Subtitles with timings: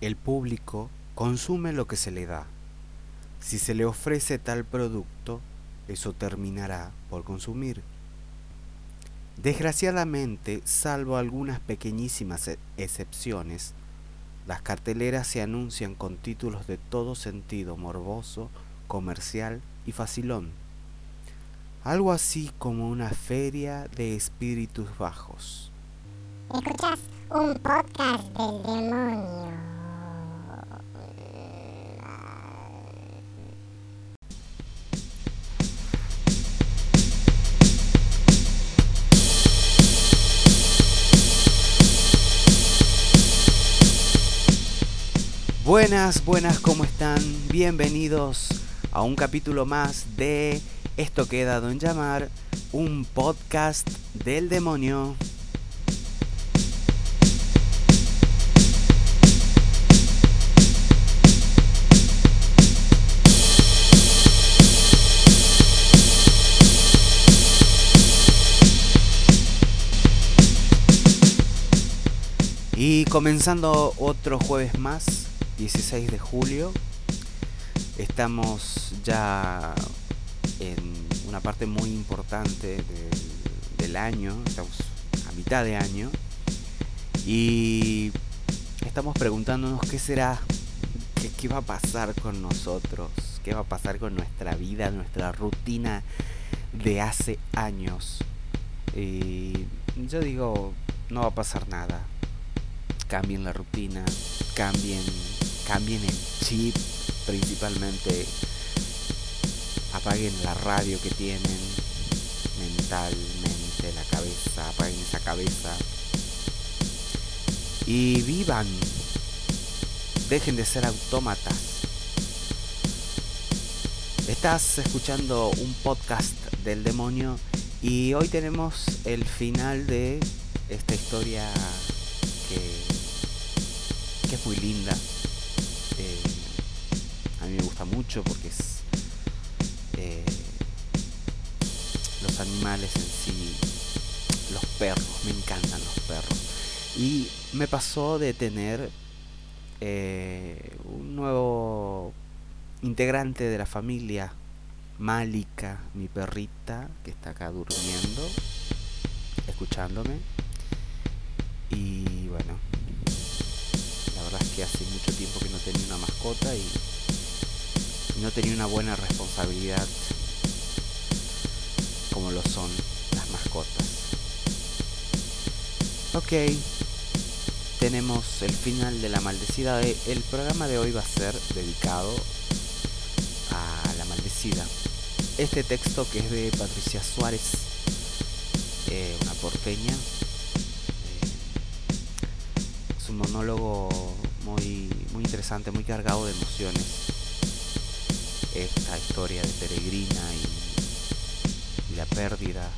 [0.00, 2.46] el público consume lo que se le da.
[3.40, 5.40] Si se le ofrece tal producto,
[5.88, 7.82] eso terminará por consumir.
[9.36, 13.74] Desgraciadamente, salvo algunas pequeñísimas e- excepciones,
[14.46, 18.50] las carteleras se anuncian con títulos de todo sentido morboso,
[18.86, 20.50] comercial y facilón.
[21.82, 25.70] Algo así como una feria de espíritus bajos.
[26.54, 27.00] Escuchas
[27.30, 29.73] un podcast del demonio.
[45.64, 47.22] Buenas, buenas, ¿cómo están?
[47.50, 48.48] Bienvenidos
[48.92, 50.60] a un capítulo más de
[50.98, 52.28] esto que he dado en llamar
[52.70, 55.16] un podcast del demonio.
[72.76, 75.24] Y comenzando otro jueves más,
[75.58, 76.72] 16 de julio,
[77.96, 79.74] estamos ya
[80.58, 80.76] en
[81.28, 82.82] una parte muy importante
[83.78, 84.78] del, año, estamos
[85.28, 86.10] a mitad de año,
[87.24, 88.10] y
[88.84, 90.40] estamos preguntándonos qué será,
[91.20, 93.10] qué, qué va a pasar con nosotros,
[93.44, 96.02] qué va a pasar con nuestra vida, nuestra rutina
[96.72, 98.18] de hace años.
[98.96, 99.66] Y
[100.08, 100.72] yo digo,
[101.10, 102.00] no va a pasar nada,
[103.06, 104.04] cambien la rutina,
[104.56, 105.02] cambien,
[105.66, 106.74] cambien el chip
[107.26, 108.26] principalmente,
[109.94, 111.58] apaguen la radio que tienen
[112.58, 115.74] mentalmente, la cabeza, apaguen esa cabeza
[117.86, 118.66] y vivan,
[120.28, 121.54] dejen de ser autómatas.
[124.28, 126.34] Estás escuchando un podcast
[126.64, 127.38] del demonio
[127.82, 130.20] y hoy tenemos el final de
[130.70, 131.46] esta historia
[132.48, 134.96] que, es muy linda.
[135.98, 136.22] Eh,
[137.40, 138.80] a mí me gusta mucho porque es
[139.96, 140.24] eh,
[142.22, 143.56] los animales en sí,
[144.52, 146.38] los perros, me encantan los perros.
[146.96, 148.90] Y me pasó de tener
[149.80, 152.12] eh, un nuevo
[152.82, 154.32] integrante de la familia,
[154.98, 158.28] Malika, mi perrita, que está acá durmiendo,
[159.48, 160.18] escuchándome.
[161.70, 162.58] Y bueno,
[164.54, 166.62] que hace mucho tiempo que no tenía una mascota y
[168.20, 169.86] no tenía una buena responsabilidad
[172.12, 172.70] como lo son
[173.16, 173.86] las mascotas.
[176.14, 176.32] Ok,
[177.80, 179.82] tenemos el final de la maldecida.
[179.82, 182.14] Eh, El programa de hoy va a ser dedicado
[183.50, 184.64] a la maldecida.
[185.38, 187.42] Este texto que es de Patricia Suárez,
[188.90, 189.98] eh, una porteña, eh,
[192.96, 196.84] es un monólogo muy, muy interesante, muy cargado de emociones.
[198.54, 202.68] Esta historia de Peregrina y, la pérdida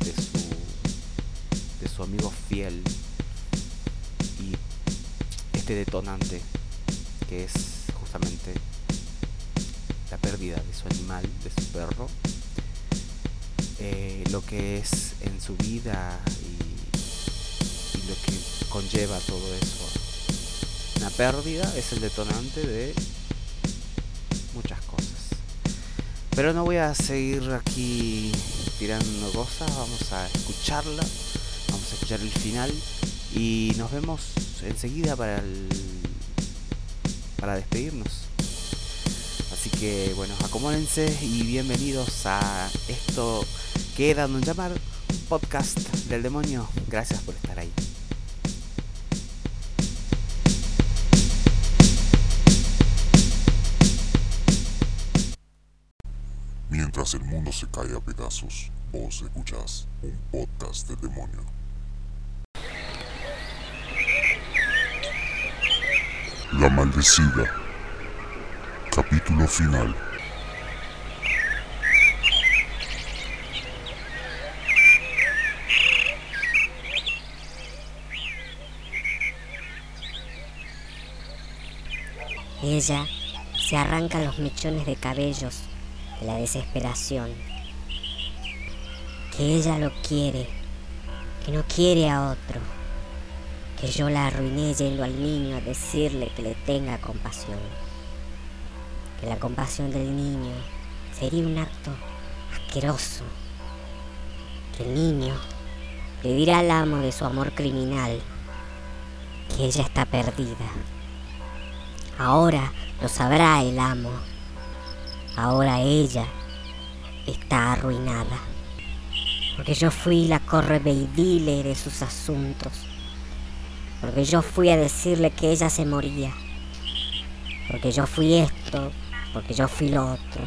[0.00, 2.82] de su, de su amigo fiel
[4.40, 4.56] y
[5.56, 6.40] este detonante
[7.28, 7.52] que es
[8.00, 8.54] justamente
[10.10, 12.08] la pérdida de su animal, de su perro,
[13.78, 20.05] eh, lo que es en su vida y lo que conlleva todo eso.
[21.06, 22.92] Una pérdida es el detonante de
[24.54, 25.38] muchas cosas.
[26.34, 28.32] Pero no voy a seguir aquí
[28.80, 31.06] tirando cosas, vamos a escucharla,
[31.68, 32.72] vamos a escuchar el final
[33.36, 34.20] y nos vemos
[34.64, 35.68] enseguida para el,
[37.38, 38.22] para despedirnos.
[39.52, 43.46] Así que bueno, acomódense y bienvenidos a esto
[43.96, 44.72] que dado en llamar
[45.28, 45.78] podcast
[46.08, 46.68] del demonio.
[46.88, 47.70] Gracias por estar ahí.
[57.56, 61.40] Se cae a pedazos, vos escuchás un podcast del demonio.
[66.52, 67.50] La maldecida.
[68.94, 69.96] Capítulo final.
[82.62, 83.06] Ella
[83.66, 85.62] se arranca los mechones de cabellos
[86.20, 87.30] de la desesperación.
[89.36, 90.46] Que ella lo quiere,
[91.44, 92.60] que no quiere a otro.
[93.80, 97.58] que yo la arruiné yendo al niño a decirle que le tenga compasión.
[99.20, 100.54] Que la compasión del niño
[101.18, 101.90] sería un acto
[102.54, 103.24] asqueroso.
[104.76, 105.34] Que el niño
[106.22, 108.20] le dirá al amo de su amor criminal
[109.54, 110.66] que ella está perdida.
[112.18, 114.10] Ahora lo sabrá el amo.
[115.36, 116.26] Ahora ella
[117.26, 118.38] está arruinada.
[119.54, 122.72] Porque yo fui la correveidile de sus asuntos.
[124.00, 126.32] Porque yo fui a decirle que ella se moría.
[127.70, 128.92] Porque yo fui esto,
[129.34, 130.42] porque yo fui lo otro.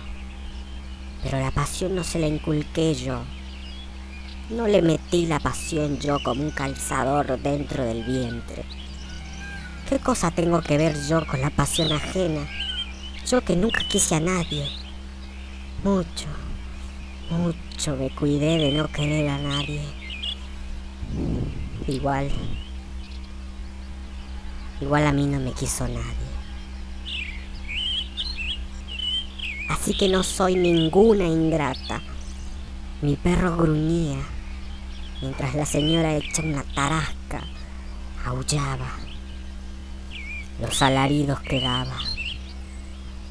[1.23, 3.21] Pero la pasión no se la inculqué yo.
[4.49, 8.63] No le metí la pasión yo como un calzador dentro del vientre.
[9.87, 12.47] ¿Qué cosa tengo que ver yo con la pasión ajena?
[13.29, 14.67] Yo que nunca quise a nadie.
[15.83, 16.25] Mucho,
[17.29, 19.83] mucho me cuidé de no querer a nadie.
[21.85, 22.31] Igual,
[24.81, 26.29] igual a mí no me quiso nadie.
[29.69, 32.01] Así que no soy ninguna ingrata.
[33.03, 34.23] Mi perro gruñía
[35.21, 37.43] mientras la señora hecha una tarasca
[38.25, 38.89] aullaba.
[40.59, 42.18] Los alaridos que daba.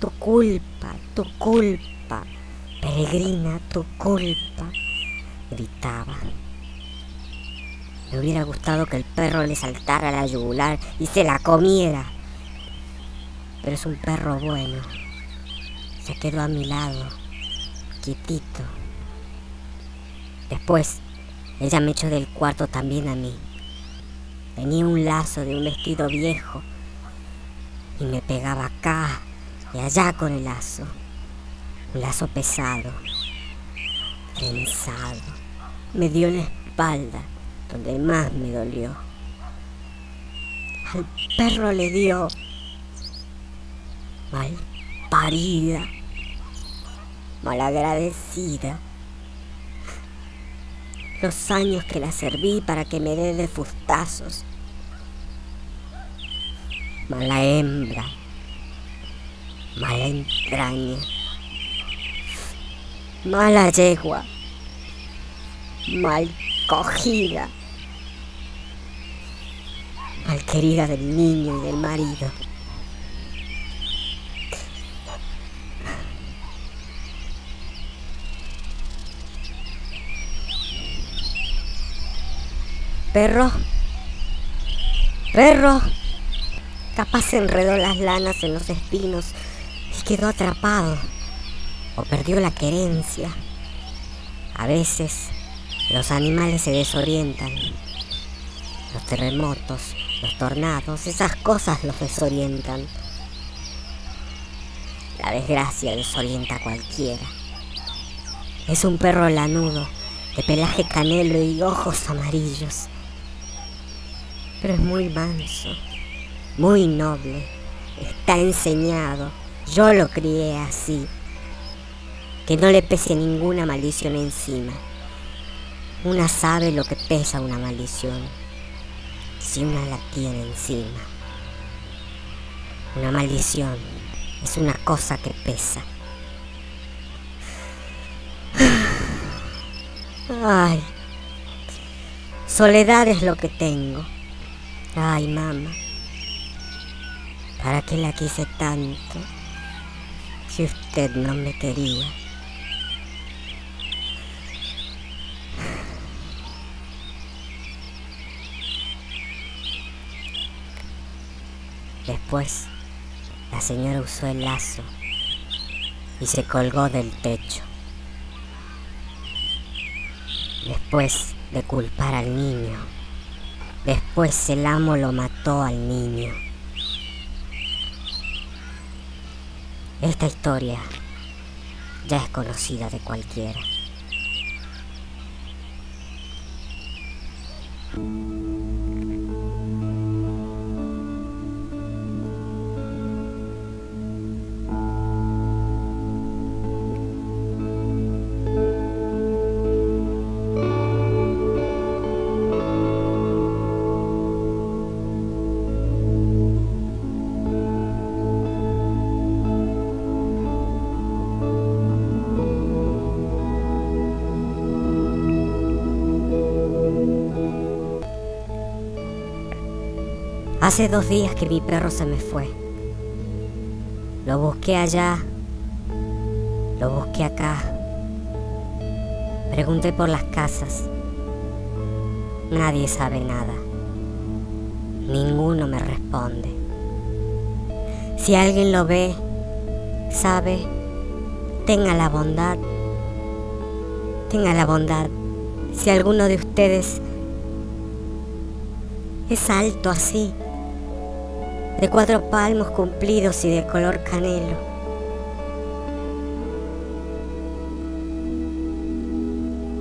[0.00, 2.22] Tu culpa, tu culpa,
[2.80, 4.70] peregrina, tu culpa,
[5.50, 6.16] gritaba.
[8.12, 12.06] Me hubiera gustado que el perro le saltara la yugular y se la comiera.
[13.60, 14.82] Pero es un perro bueno.
[16.00, 17.08] Se quedó a mi lado,
[18.00, 18.62] quietito.
[20.48, 21.00] Después,
[21.58, 23.34] ella me echó del cuarto también a mí.
[24.54, 26.62] Tenía un lazo de un vestido viejo
[27.98, 29.22] y me pegaba acá
[29.72, 30.84] y allá con el lazo.
[31.94, 32.92] Un lazo pesado,
[34.34, 35.20] trenzado.
[35.94, 37.22] Me dio en la espalda,
[37.70, 38.94] donde más me dolió.
[40.94, 41.06] Al
[41.36, 42.28] perro le dio
[44.32, 44.56] mal
[45.10, 45.86] parida,
[47.42, 48.78] malagradecida.
[51.22, 54.44] Los años que la serví para que me dé de fustazos.
[57.08, 58.04] Mala hembra,
[59.76, 60.96] mala entraña,
[63.24, 64.24] mala yegua,
[65.88, 66.28] mal
[66.66, 67.48] cogida,
[70.26, 72.30] mal querida del niño y del marido.
[83.12, 83.50] Perro,
[85.32, 85.80] perro,
[86.94, 89.34] capaz enredó las lanas en los espinos
[90.08, 90.96] quedó atrapado
[91.94, 93.28] o perdió la querencia.
[94.55, 95.28] A veces
[95.90, 97.55] los animales se desorientan.
[98.94, 102.87] Los terremotos, los tornados, esas cosas los desorientan.
[105.22, 107.26] La desgracia desorienta a cualquiera.
[108.66, 109.87] Es un perro lanudo,
[110.37, 112.87] de pelaje canelo y ojos amarillos.
[114.62, 115.69] Pero es muy manso,
[116.56, 117.46] muy noble,
[118.00, 119.31] está enseñado.
[119.74, 121.06] Yo lo crié así,
[122.46, 124.72] que no le pese ninguna maldición encima.
[126.04, 128.18] Una sabe lo que pesa una maldición,
[129.40, 131.00] si una la tiene encima.
[132.96, 133.76] Una maldición
[134.42, 135.82] es una cosa que pesa.
[140.44, 140.82] Ay,
[142.46, 144.04] soledad es lo que tengo.
[144.94, 145.72] Ay, mamá,
[147.62, 149.38] ¿para qué la quise tanto
[150.58, 152.04] si usted no me quería?
[162.08, 162.66] Después,
[163.52, 164.82] la señora usó el lazo
[166.18, 167.62] y se colgó del techo.
[170.66, 172.80] Después de culpar al niño,
[173.84, 176.48] después el amo lo mató al niño.
[180.00, 180.78] Esta historia
[182.07, 183.59] ya es conocida de cualquiera.
[220.68, 222.46] Hace dos días que mi perro se me fue.
[224.26, 225.16] Lo busqué allá,
[226.78, 227.56] lo busqué acá.
[229.50, 230.82] Pregunté por las casas.
[232.50, 233.54] Nadie sabe nada.
[235.08, 236.50] Ninguno me responde.
[238.18, 239.14] Si alguien lo ve,
[240.12, 240.58] sabe,
[241.64, 242.58] tenga la bondad,
[244.28, 245.08] tenga la bondad.
[245.72, 247.00] Si alguno de ustedes
[249.30, 250.34] es alto así,
[251.80, 254.56] de cuatro palmos cumplidos y de color canelo.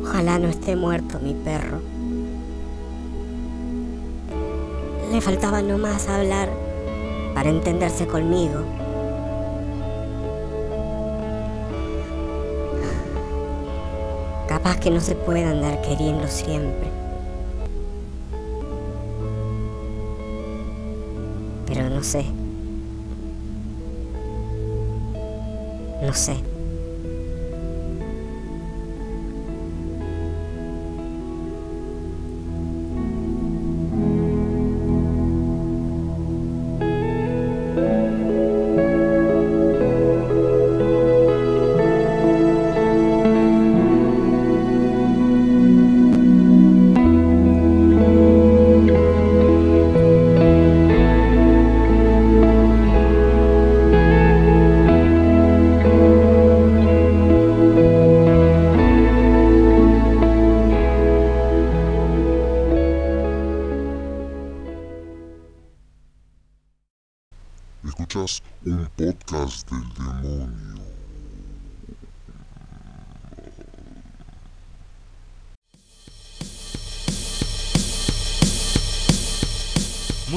[0.04, 1.80] Ojalá no esté muerto mi perro.
[5.12, 6.50] Le faltaba nomás hablar
[7.34, 8.62] para entenderse conmigo.
[14.48, 16.97] Capaz que no se puede andar queriendo siempre.
[21.68, 22.26] Pero no sé.
[26.02, 26.57] No sé.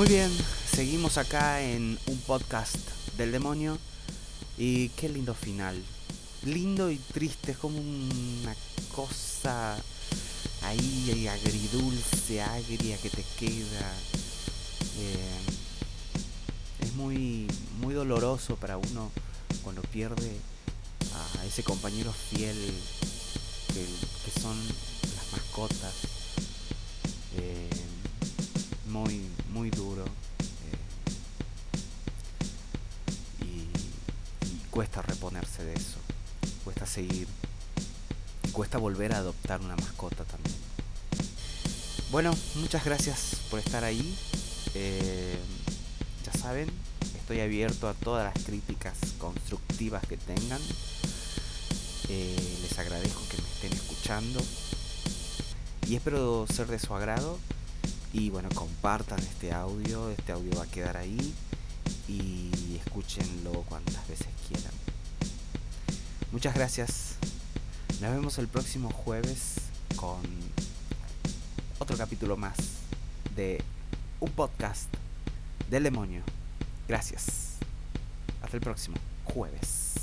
[0.00, 0.30] Muy bien,
[0.64, 2.74] seguimos acá en un podcast
[3.18, 3.76] del demonio
[4.56, 5.76] y qué lindo final.
[6.42, 8.56] Lindo y triste, es como una
[8.96, 9.76] cosa
[10.62, 13.92] ahí agridulce, agria que te queda.
[15.00, 15.40] Eh,
[16.80, 17.46] es muy,
[17.82, 19.10] muy doloroso para uno
[19.62, 20.32] cuando pierde
[21.12, 22.56] a ese compañero fiel
[23.68, 23.84] que,
[24.24, 24.56] que son
[25.14, 25.92] las mascotas.
[27.36, 27.68] Eh,
[28.88, 30.04] muy, muy duro.
[33.40, 33.68] eh, y,
[34.70, 35.98] cuesta reponerse de eso.
[36.64, 37.26] Cuesta seguir.
[38.52, 40.56] Cuesta volver a adoptar una mascota también.
[42.10, 44.16] Bueno, muchas gracias por estar ahí.
[44.74, 45.38] Eh,
[46.24, 46.68] ya saben,
[47.16, 50.60] estoy abierto a todas las críticas constructivas que tengan.
[52.08, 54.40] Eh, les agradezco que me estén escuchando.
[55.86, 57.38] Y espero ser de su agrado.
[58.12, 60.10] Y bueno, compartan este audio.
[60.10, 61.34] Este audio va a quedar ahí.
[62.08, 64.72] Y escúchenlo cuantas veces quieran.
[66.32, 67.14] Muchas gracias.
[68.00, 69.56] Nos vemos el próximo jueves
[69.96, 70.20] con
[71.78, 72.56] otro capítulo más
[73.36, 73.62] de
[74.20, 74.88] un podcast
[75.70, 76.22] del demonio.
[76.88, 77.56] Gracias.
[78.42, 79.99] Hasta el próximo jueves.